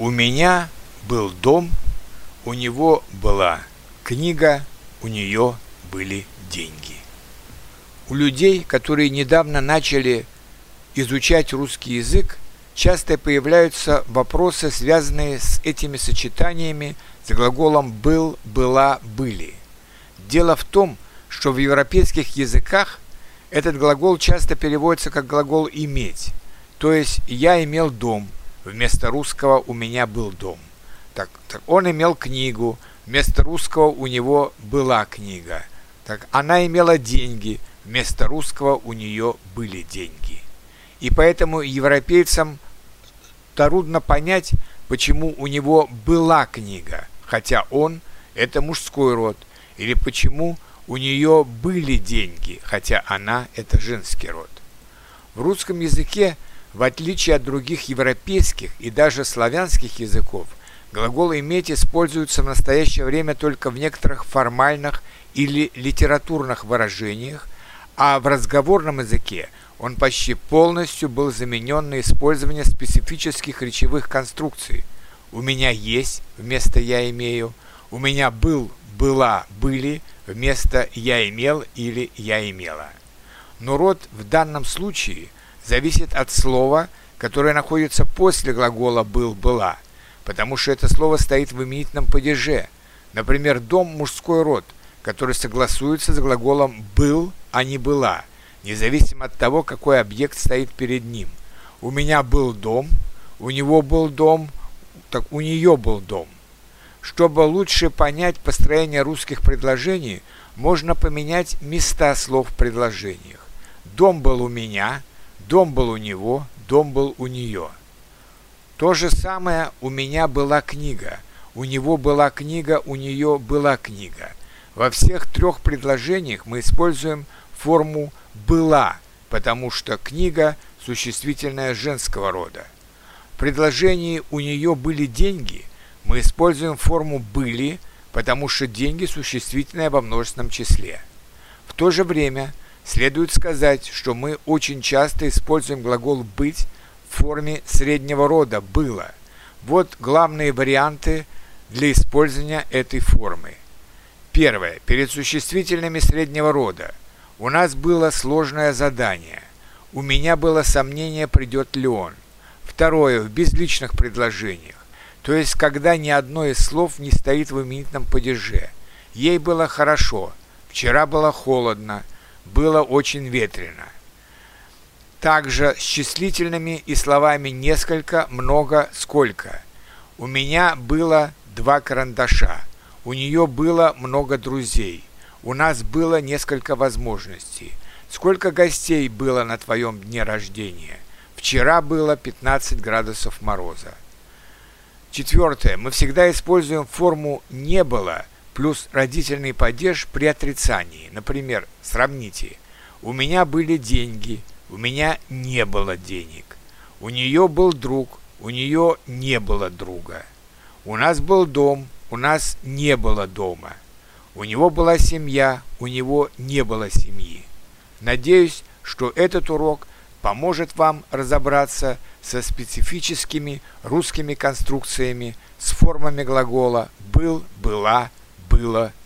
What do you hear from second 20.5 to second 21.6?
в том, что в